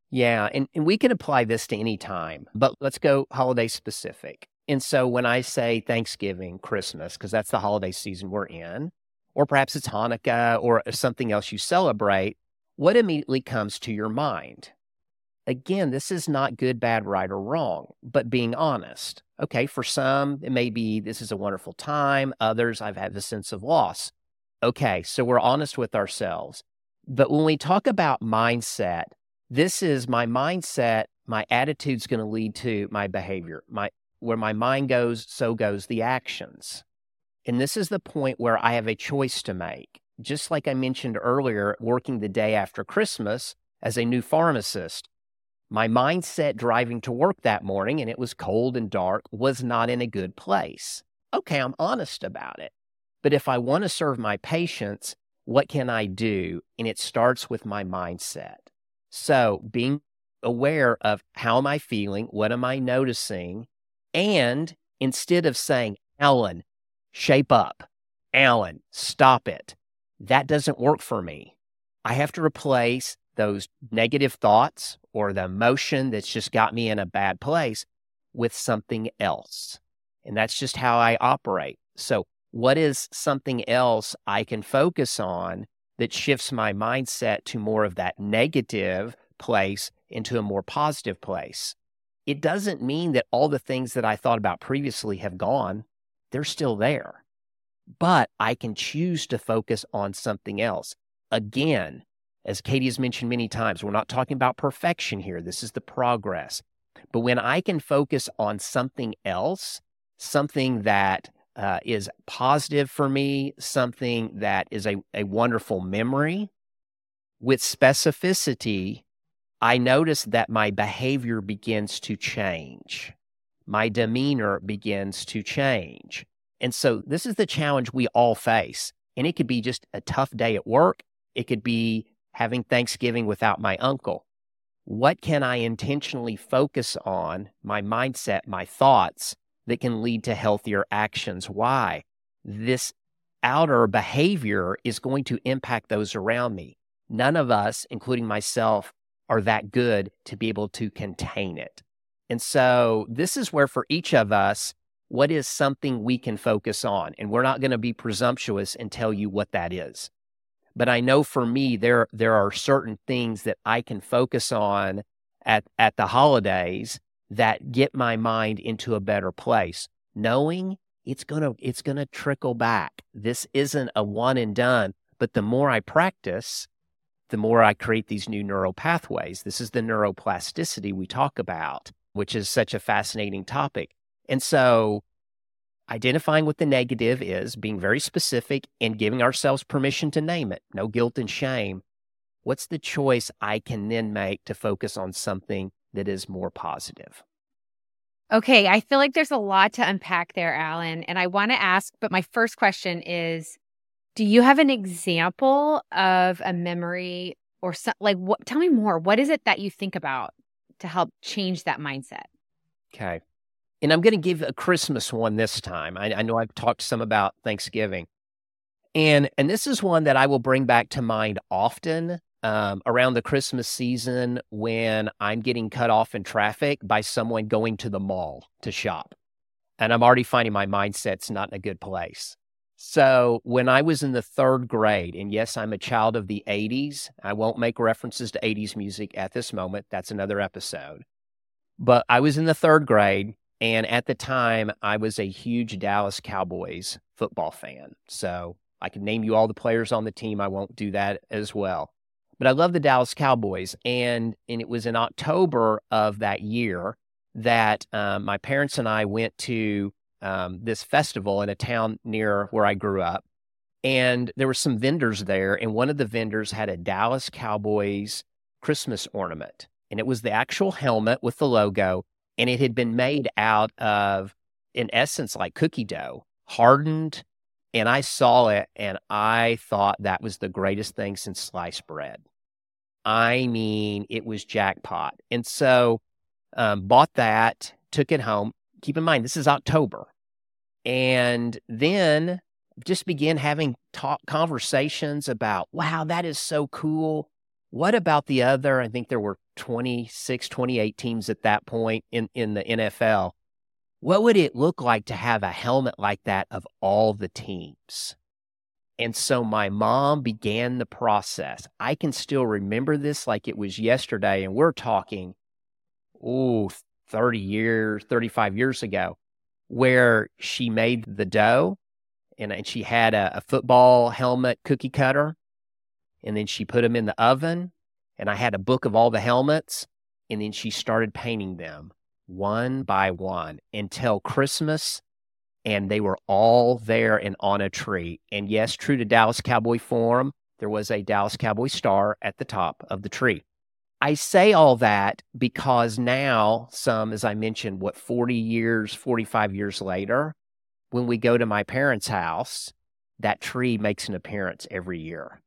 [0.09, 4.47] Yeah, and, and we can apply this to any time, but let's go holiday specific.
[4.67, 8.91] And so when I say Thanksgiving, Christmas, because that's the holiday season we're in,
[9.33, 12.37] or perhaps it's Hanukkah or uh, something else you celebrate,
[12.75, 14.71] what immediately comes to your mind?
[15.47, 19.23] again, this is not good, bad, right, or wrong, but being honest.
[19.41, 22.33] Okay, for some, it may be this is a wonderful time.
[22.39, 24.11] Others, I've had the sense of loss.
[24.61, 26.63] Okay, so we're honest with ourselves.
[27.07, 29.05] But when we talk about mindset,
[29.49, 33.63] this is my mindset, my attitude's going to lead to my behavior.
[33.69, 36.83] My where my mind goes, so goes the actions.
[37.45, 40.01] And this is the point where I have a choice to make.
[40.19, 45.07] Just like I mentioned earlier, working the day after Christmas as a new pharmacist,
[45.69, 49.89] my mindset driving to work that morning, and it was cold and dark, was not
[49.89, 51.03] in a good place.
[51.33, 52.71] Okay, I'm honest about it.
[53.21, 56.61] But if I want to serve my patients, what can I do?
[56.79, 58.66] And it starts with my mindset.
[59.09, 60.01] So being
[60.43, 62.25] aware of how am I feeling?
[62.27, 63.67] What am I noticing?
[64.13, 66.63] And instead of saying, Alan,
[67.11, 67.89] shape up,
[68.33, 69.75] Alan, stop it,
[70.19, 71.55] that doesn't work for me.
[72.03, 76.99] I have to replace those negative thoughts or the emotion that's just got me in
[76.99, 77.85] a bad place
[78.33, 79.79] with something else.
[80.25, 81.79] And that's just how I operate.
[81.95, 85.67] So, what is something else I can focus on
[85.97, 91.75] that shifts my mindset to more of that negative place into a more positive place?
[92.25, 95.85] It doesn't mean that all the things that I thought about previously have gone,
[96.31, 97.23] they're still there.
[97.99, 100.95] But I can choose to focus on something else.
[101.31, 102.03] Again,
[102.43, 105.41] as Katie has mentioned many times, we're not talking about perfection here.
[105.41, 106.61] This is the progress.
[107.11, 109.81] But when I can focus on something else,
[110.17, 116.51] something that uh, is positive for me, something that is a, a wonderful memory,
[117.39, 119.03] with specificity,
[119.59, 123.13] I notice that my behavior begins to change.
[123.65, 126.25] My demeanor begins to change.
[126.61, 128.93] And so this is the challenge we all face.
[129.15, 131.01] And it could be just a tough day at work.
[131.35, 132.05] It could be
[132.37, 134.25] having Thanksgiving without my uncle?
[134.85, 139.35] What can I intentionally focus on, my mindset, my thoughts,
[139.67, 141.49] that can lead to healthier actions?
[141.49, 142.03] Why?
[142.43, 142.93] This
[143.43, 146.77] outer behavior is going to impact those around me.
[147.09, 148.93] None of us, including myself,
[149.29, 151.83] are that good to be able to contain it.
[152.29, 154.73] And so, this is where for each of us,
[155.09, 157.13] what is something we can focus on?
[157.17, 160.09] And we're not going to be presumptuous and tell you what that is.
[160.75, 165.03] But I know for me, there there are certain things that I can focus on
[165.45, 171.53] at at the holidays that get my mind into a better place, knowing it's gonna
[171.59, 173.03] it's gonna trickle back.
[173.13, 174.93] This isn't a one and done.
[175.19, 176.67] But the more I practice,
[177.29, 179.43] the more I create these new neural pathways.
[179.43, 183.91] This is the neuroplasticity we talk about, which is such a fascinating topic.
[184.29, 185.03] And so
[185.89, 190.61] identifying what the negative is, being very specific, and giving ourselves permission to name it.
[190.73, 191.81] No guilt and shame.
[192.43, 197.23] What's the choice I can then make to focus on something that is more positive?
[198.31, 201.03] Okay, I feel like there's a lot to unpack there, Alan.
[201.03, 203.57] And I want to ask, but my first question is
[204.15, 208.45] Do you have an example of a memory or some, like what?
[208.45, 208.99] Tell me more.
[208.99, 210.33] What is it that you think about
[210.79, 212.25] to help change that mindset?
[212.93, 213.21] Okay
[213.81, 215.97] and I'm going to give a Christmas one this time.
[215.97, 218.07] I, I, know I've talked some about Thanksgiving,
[218.95, 223.13] and and this is one that I will bring back to mind often um, around
[223.13, 227.99] the Christmas season when I'm getting cut off in traffic by someone going to the
[227.99, 229.15] mall to shop,
[229.79, 232.37] and I'm already finding my mindset's not in a good place.
[232.79, 236.43] So when I was in the third grade, and yes, I'm a child of the
[236.47, 237.09] 80s.
[237.23, 239.87] I won't make references to 80s music at this moment.
[239.89, 241.03] That's another episode.
[241.79, 245.79] But I was in the third grade and at the time, I was a huge
[245.79, 247.95] Dallas Cowboys football fan.
[248.07, 250.39] So I can name you all the players on the team.
[250.39, 251.91] I won't do that as well.
[252.39, 253.75] But I love the Dallas Cowboys.
[253.83, 256.97] And, and it was in October of that year
[257.35, 262.47] that um, my parents and I went to um, this festival in a town near
[262.51, 263.25] where I grew up.
[263.83, 265.55] And there were some vendors there.
[265.55, 268.23] And one of the vendors had a Dallas Cowboys
[268.61, 269.67] Christmas ornament.
[269.89, 272.03] And it was the actual helmet with the logo
[272.37, 274.35] and it had been made out of,
[274.73, 277.23] in essence, like cookie dough, hardened.
[277.73, 282.21] And I saw it and I thought that was the greatest thing since sliced bread.
[283.05, 285.15] I mean, it was jackpot.
[285.31, 286.01] And so,
[286.55, 288.51] um, bought that, took it home.
[288.81, 290.07] Keep in mind, this is October.
[290.85, 292.39] And then
[292.85, 297.29] just began having talk conversations about, wow, that is so cool.
[297.69, 298.79] What about the other?
[298.79, 303.31] I think there were 26, 28 teams at that point in, in the NFL.
[303.99, 308.15] What would it look like to have a helmet like that of all the teams?
[308.99, 311.67] And so my mom began the process.
[311.79, 314.43] I can still remember this like it was yesterday.
[314.43, 315.33] And we're talking
[316.15, 316.69] ooh,
[317.09, 319.17] 30 years, 35 years ago,
[319.67, 321.77] where she made the dough
[322.37, 325.35] and, and she had a, a football helmet cookie cutter.
[326.23, 327.71] And then she put them in the oven.
[328.17, 329.87] And I had a book of all the helmets.
[330.29, 331.91] And then she started painting them
[332.27, 335.01] one by one until Christmas.
[335.65, 338.21] And they were all there and on a tree.
[338.31, 342.45] And yes, true to Dallas Cowboy form, there was a Dallas Cowboy star at the
[342.45, 343.43] top of the tree.
[343.99, 349.81] I say all that because now, some, as I mentioned, what, 40 years, 45 years
[349.81, 350.35] later,
[350.91, 352.71] when we go to my parents' house,
[353.19, 355.41] that tree makes an appearance every year.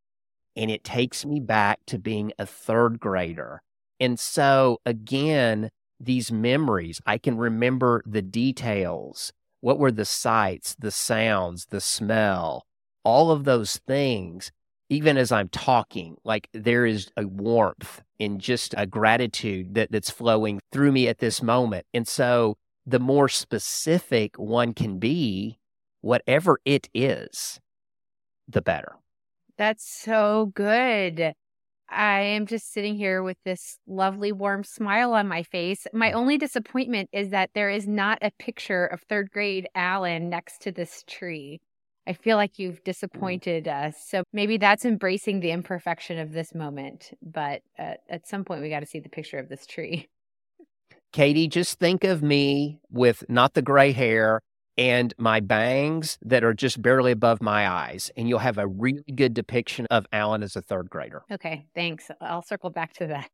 [0.57, 3.63] And it takes me back to being a third grader.
[4.01, 5.71] And so, again,
[6.01, 9.33] these memories, I can remember the details.
[9.61, 12.67] What were the sights, the sounds, the smell,
[13.05, 14.51] all of those things
[14.91, 20.11] even as I'm talking, like there is a warmth and just a gratitude that, that's
[20.11, 21.87] flowing through me at this moment.
[21.95, 25.61] And so the more specific one can be,
[26.01, 27.61] whatever it is,
[28.49, 28.97] the better.
[29.57, 31.35] That's so good.
[31.91, 35.87] I am just sitting here with this lovely, warm smile on my face.
[35.93, 40.63] My only disappointment is that there is not a picture of third grade Alan next
[40.63, 41.61] to this tree.
[42.07, 43.97] I feel like you've disappointed us.
[44.07, 47.13] So maybe that's embracing the imperfection of this moment.
[47.23, 50.09] But uh, at some point, we got to see the picture of this tree.
[51.13, 54.41] Katie, just think of me with not the gray hair
[54.77, 59.03] and my bangs that are just barely above my eyes, and you'll have a really
[59.15, 61.23] good depiction of Alan as a third grader.
[61.31, 62.11] Okay, thanks.
[62.21, 63.31] I'll circle back to that.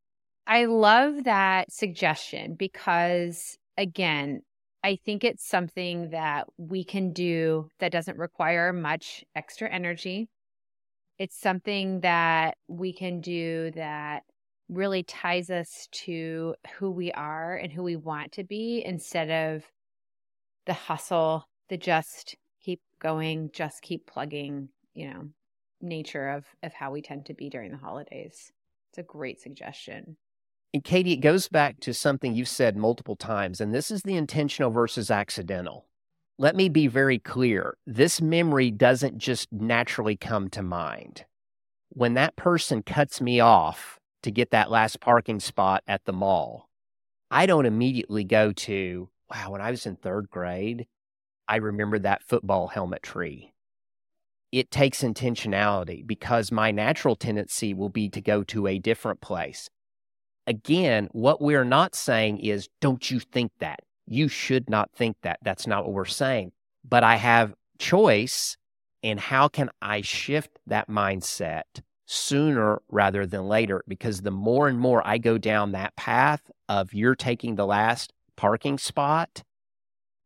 [0.47, 4.43] I love that suggestion because, again,
[4.85, 10.29] I think it's something that we can do that doesn't require much extra energy.
[11.19, 14.23] It's something that we can do that
[14.69, 19.65] really ties us to who we are and who we want to be instead of
[20.67, 25.29] the hustle, the just keep going, just keep plugging, you know,
[25.81, 28.53] nature of of how we tend to be during the holidays.
[28.91, 30.17] It's a great suggestion.
[30.75, 34.17] And Katie, it goes back to something you've said multiple times, and this is the
[34.17, 35.87] intentional versus accidental.
[36.39, 41.25] Let me be very clear this memory doesn't just naturally come to mind.
[41.89, 46.69] When that person cuts me off to get that last parking spot at the mall,
[47.31, 50.87] I don't immediately go to, wow, when I was in third grade,
[51.49, 53.53] I remember that football helmet tree.
[54.53, 59.69] It takes intentionality because my natural tendency will be to go to a different place
[60.47, 63.81] again, what we're not saying is, don't you think that?
[64.07, 65.39] You should not think that.
[65.43, 66.53] That's not what we're saying.
[66.89, 68.57] But I have choice.
[69.03, 71.63] And how can I shift that mindset
[72.07, 73.85] sooner rather than later?
[73.87, 78.13] Because the more and more I go down that path of you're taking the last
[78.37, 79.43] parking spot,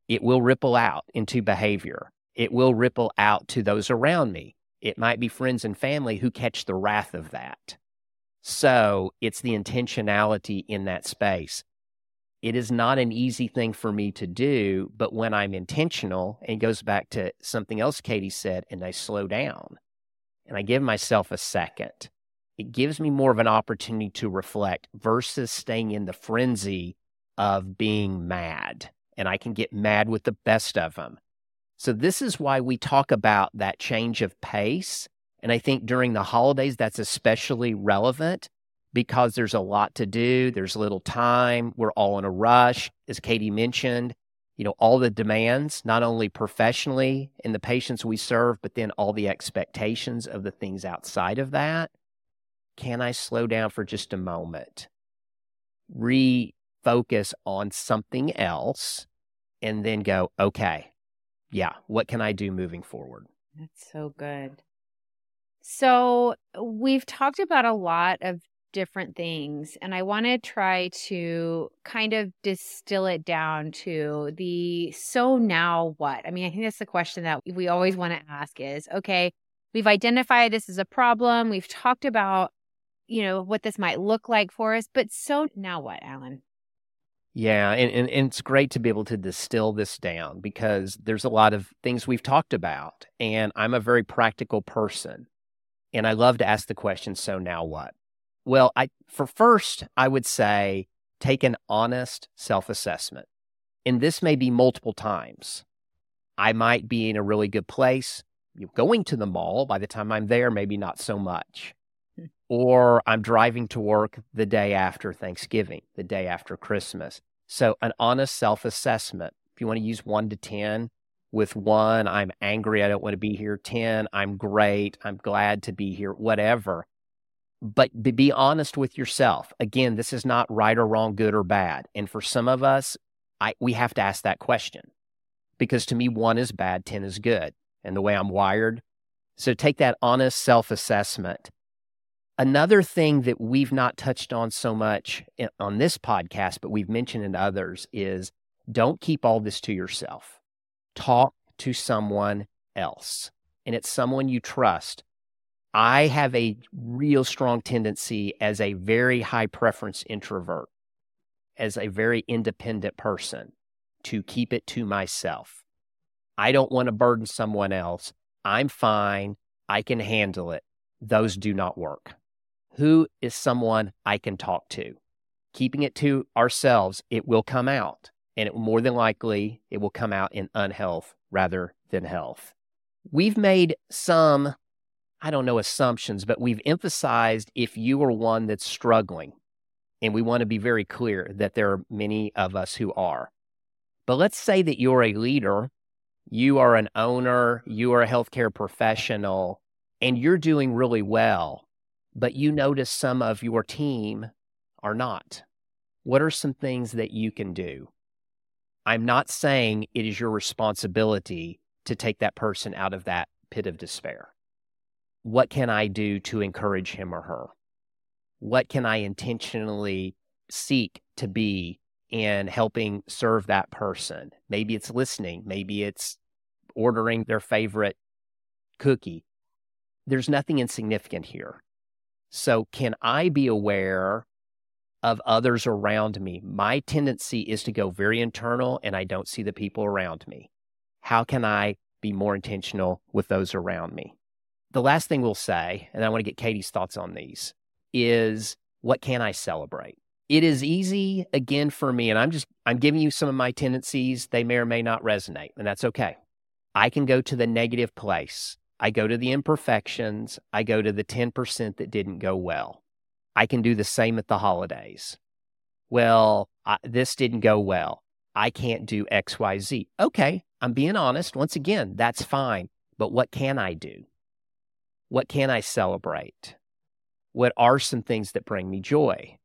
[0.09, 2.11] it will ripple out into behavior.
[2.35, 4.57] It will ripple out to those around me.
[4.81, 7.77] It might be friends and family who catch the wrath of that.
[8.43, 11.63] So it's the intentionality in that space.
[12.43, 16.57] It is not an easy thing for me to do, but when I'm intentional, and
[16.57, 19.79] it goes back to something else Katie said, and I slow down
[20.47, 22.09] and I give myself a second,
[22.57, 26.97] it gives me more of an opportunity to reflect versus staying in the frenzy
[27.41, 28.91] of being mad.
[29.17, 31.19] And I can get mad with the best of them.
[31.77, 35.09] So, this is why we talk about that change of pace
[35.43, 38.49] and I think during the holidays, that's especially relevant
[38.93, 40.51] because there's a lot to do.
[40.51, 41.73] There's little time.
[41.77, 42.91] We're all in a rush.
[43.09, 44.15] As Katie mentioned,
[44.57, 48.91] you know, all the demands, not only professionally in the patients we serve, but then
[48.93, 51.91] all the expectations of the things outside of that.
[52.77, 54.89] Can I slow down for just a moment?
[56.85, 59.07] Refocus on something else
[59.63, 60.93] and then go, okay,
[61.51, 63.27] yeah, what can I do moving forward?
[63.59, 64.63] That's so good.
[65.63, 68.41] So, we've talked about a lot of
[68.73, 74.93] different things, and I want to try to kind of distill it down to the
[74.93, 76.27] so now what?
[76.27, 79.33] I mean, I think that's the question that we always want to ask is okay,
[79.75, 82.53] we've identified this as a problem, we've talked about,
[83.07, 86.43] you know, what this might look like for us, but so now what, Alan?
[87.33, 91.25] Yeah, and, and, and, it's great to be able to distill this down because there's
[91.25, 93.07] a lot of things we've talked about.
[93.21, 95.29] And I'm a very practical person.
[95.93, 97.95] And I love to ask the question, so now what?
[98.45, 100.89] Well, I for first, I would say
[101.21, 103.27] take an honest self-assessment.
[103.87, 105.65] And this may be multiple times.
[106.37, 108.23] I might be in a really good place.
[108.57, 111.75] You're Going to the mall, by the time I'm there, maybe not so much.
[112.51, 117.23] Or I'm driving to work the day after Thanksgiving, the day after Christmas.
[117.47, 119.33] So, an honest self assessment.
[119.55, 120.91] If you want to use one to 10,
[121.33, 123.57] with one, I'm angry, I don't want to be here.
[123.57, 126.87] 10, I'm great, I'm glad to be here, whatever.
[127.63, 129.53] But be honest with yourself.
[129.61, 131.87] Again, this is not right or wrong, good or bad.
[131.95, 132.97] And for some of us,
[133.41, 134.91] I, we have to ask that question
[135.59, 137.55] because to me, one is bad, 10 is good.
[137.85, 138.83] And the way I'm wired.
[139.37, 141.51] So take that honest self assessment
[142.41, 145.23] Another thing that we've not touched on so much
[145.59, 148.33] on this podcast, but we've mentioned in others, is
[148.73, 150.41] don't keep all this to yourself.
[150.95, 153.31] Talk to someone else,
[153.67, 155.05] and it's someone you trust.
[155.75, 160.71] I have a real strong tendency as a very high preference introvert,
[161.59, 163.53] as a very independent person,
[164.05, 165.63] to keep it to myself.
[166.39, 168.15] I don't want to burden someone else.
[168.47, 169.37] I'm fine.
[169.69, 170.65] I can handle it.
[171.03, 172.15] Those do not work
[172.81, 174.95] who is someone I can talk to?
[175.53, 178.11] Keeping it to ourselves, it will come out.
[178.39, 182.55] And it, more than likely, it will come out in unhealth rather than health.
[183.13, 184.55] We've made some,
[185.21, 189.35] I don't know, assumptions, but we've emphasized if you are one that's struggling,
[190.01, 193.31] and we want to be very clear that there are many of us who are.
[194.07, 195.71] But let's say that you're a leader,
[196.31, 199.61] you are an owner, you are a healthcare professional,
[200.01, 201.67] and you're doing really well
[202.15, 204.31] but you notice some of your team
[204.83, 205.43] are not.
[206.03, 207.89] What are some things that you can do?
[208.87, 213.67] I'm not saying it is your responsibility to take that person out of that pit
[213.67, 214.29] of despair.
[215.23, 217.47] What can I do to encourage him or her?
[218.39, 220.17] What can I intentionally
[220.51, 224.31] seek to be in helping serve that person?
[224.49, 226.17] Maybe it's listening, maybe it's
[226.75, 227.97] ordering their favorite
[228.79, 229.25] cookie.
[230.07, 231.63] There's nothing insignificant here.
[232.31, 234.27] So, can I be aware
[235.03, 236.41] of others around me?
[236.45, 240.51] My tendency is to go very internal and I don't see the people around me.
[241.01, 244.15] How can I be more intentional with those around me?
[244.71, 247.53] The last thing we'll say, and I want to get Katie's thoughts on these,
[247.93, 249.99] is what can I celebrate?
[250.29, 253.51] It is easy again for me, and I'm just I'm giving you some of my
[253.51, 254.29] tendencies.
[254.29, 256.19] They may or may not resonate, and that's okay.
[256.73, 260.39] I can go to the negative place I go to the imperfections.
[260.55, 262.83] I go to the 10% that didn't go well.
[263.37, 265.19] I can do the same at the holidays.
[265.91, 268.03] Well, I, this didn't go well.
[268.35, 269.89] I can't do XYZ.
[270.01, 271.37] Okay, I'm being honest.
[271.37, 272.71] Once again, that's fine.
[272.97, 274.05] But what can I do?
[275.11, 276.57] What can I celebrate?
[277.33, 279.37] What are some things that bring me joy?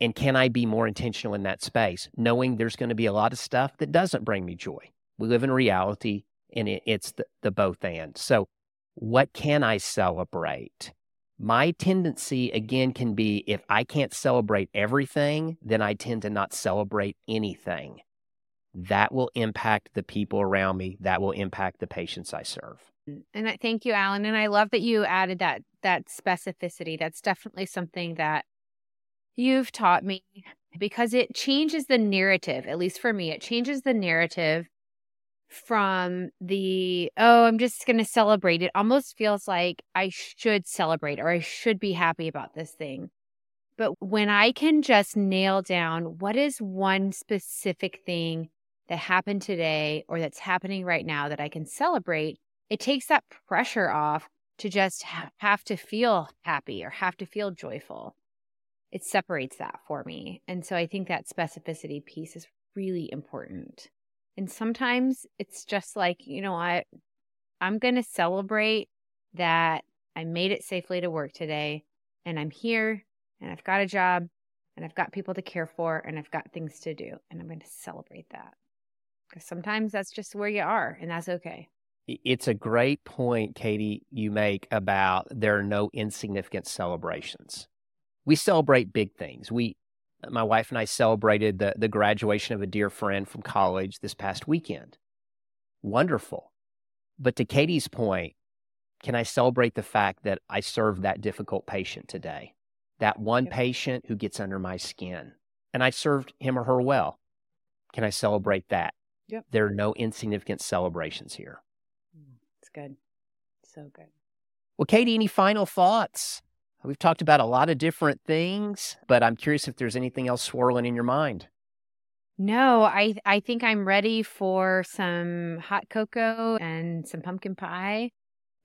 [0.00, 3.12] And can I be more intentional in that space, knowing there's going to be a
[3.12, 4.90] lot of stuff that doesn't bring me joy?
[5.18, 6.24] We live in reality
[6.54, 8.16] and it, it's the, the both and.
[8.16, 8.48] So,
[8.94, 10.92] what can I celebrate?
[11.38, 16.52] My tendency, again, can be if I can't celebrate everything, then I tend to not
[16.52, 18.00] celebrate anything.
[18.74, 20.98] That will impact the people around me.
[21.00, 22.80] That will impact the patients I serve.
[23.08, 24.24] Mm, and I thank you, Alan.
[24.24, 26.98] And I love that you added that that specificity.
[26.98, 28.44] That's definitely something that
[29.36, 30.24] you've taught me
[30.76, 32.66] because it changes the narrative.
[32.66, 34.66] At least for me, it changes the narrative
[35.48, 38.70] from the oh i'm just going to celebrate it.
[38.74, 43.10] Almost feels like i should celebrate or i should be happy about this thing.
[43.76, 48.50] But when i can just nail down what is one specific thing
[48.88, 52.38] that happened today or that's happening right now that i can celebrate
[52.70, 54.28] it takes that pressure off
[54.58, 58.16] to just ha- have to feel happy or have to feel joyful.
[58.90, 60.42] It separates that for me.
[60.48, 63.88] And so i think that specificity piece is really important
[64.38, 66.84] and sometimes it's just like, you know what?
[67.60, 68.88] I'm going to celebrate
[69.34, 69.82] that
[70.14, 71.82] I made it safely to work today
[72.24, 73.04] and I'm here
[73.40, 74.28] and I've got a job
[74.76, 77.16] and I've got people to care for and I've got things to do.
[77.28, 78.54] And I'm going to celebrate that.
[79.28, 81.68] Because sometimes that's just where you are and that's okay.
[82.06, 87.66] It's a great point, Katie, you make about there are no insignificant celebrations.
[88.24, 89.50] We celebrate big things.
[89.50, 89.76] We
[90.28, 94.14] my wife and I celebrated the, the graduation of a dear friend from college this
[94.14, 94.98] past weekend.
[95.82, 96.52] Wonderful.
[97.18, 98.34] But to Katie's point,
[99.02, 102.54] can I celebrate the fact that I served that difficult patient today?
[102.98, 105.32] That one patient who gets under my skin,
[105.72, 107.20] and I served him or her well.
[107.92, 108.94] Can I celebrate that?
[109.28, 109.46] Yep.
[109.50, 111.62] There are no insignificant celebrations here.
[112.16, 112.96] Mm, it's good.
[113.64, 114.06] So good.
[114.76, 116.42] Well, Katie, any final thoughts?
[116.82, 120.42] We've talked about a lot of different things, but I'm curious if there's anything else
[120.42, 121.48] swirling in your mind.
[122.38, 128.10] No, I I think I'm ready for some hot cocoa and some pumpkin pie.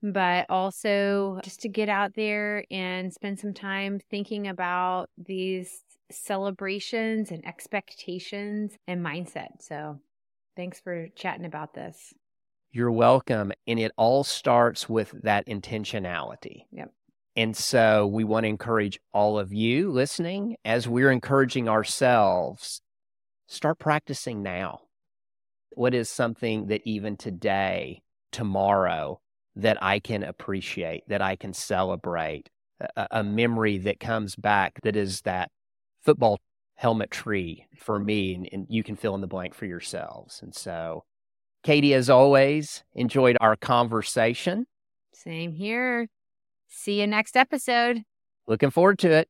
[0.02, 7.32] but also just to get out there and spend some time thinking about these celebrations
[7.32, 9.62] and expectations and mindset.
[9.62, 10.00] So,
[10.56, 12.14] thanks for chatting about this.
[12.72, 13.52] You're welcome.
[13.66, 16.66] And it all starts with that intentionality.
[16.72, 16.92] Yep.
[17.36, 22.80] And so we want to encourage all of you listening as we're encouraging ourselves,
[23.48, 24.82] start practicing now.
[25.70, 29.20] What is something that even today, tomorrow,
[29.56, 32.50] that I can appreciate, that I can celebrate,
[32.96, 35.50] a, a memory that comes back that is that
[36.02, 36.40] football
[36.76, 40.40] helmet tree for me, and, and, you can fill in the blank for yourselves.
[40.42, 41.04] And so,
[41.62, 44.66] Katie, as always, enjoyed our conversation.
[45.12, 46.08] Same here.
[46.76, 48.02] See you next episode.
[48.48, 49.28] Looking forward to it.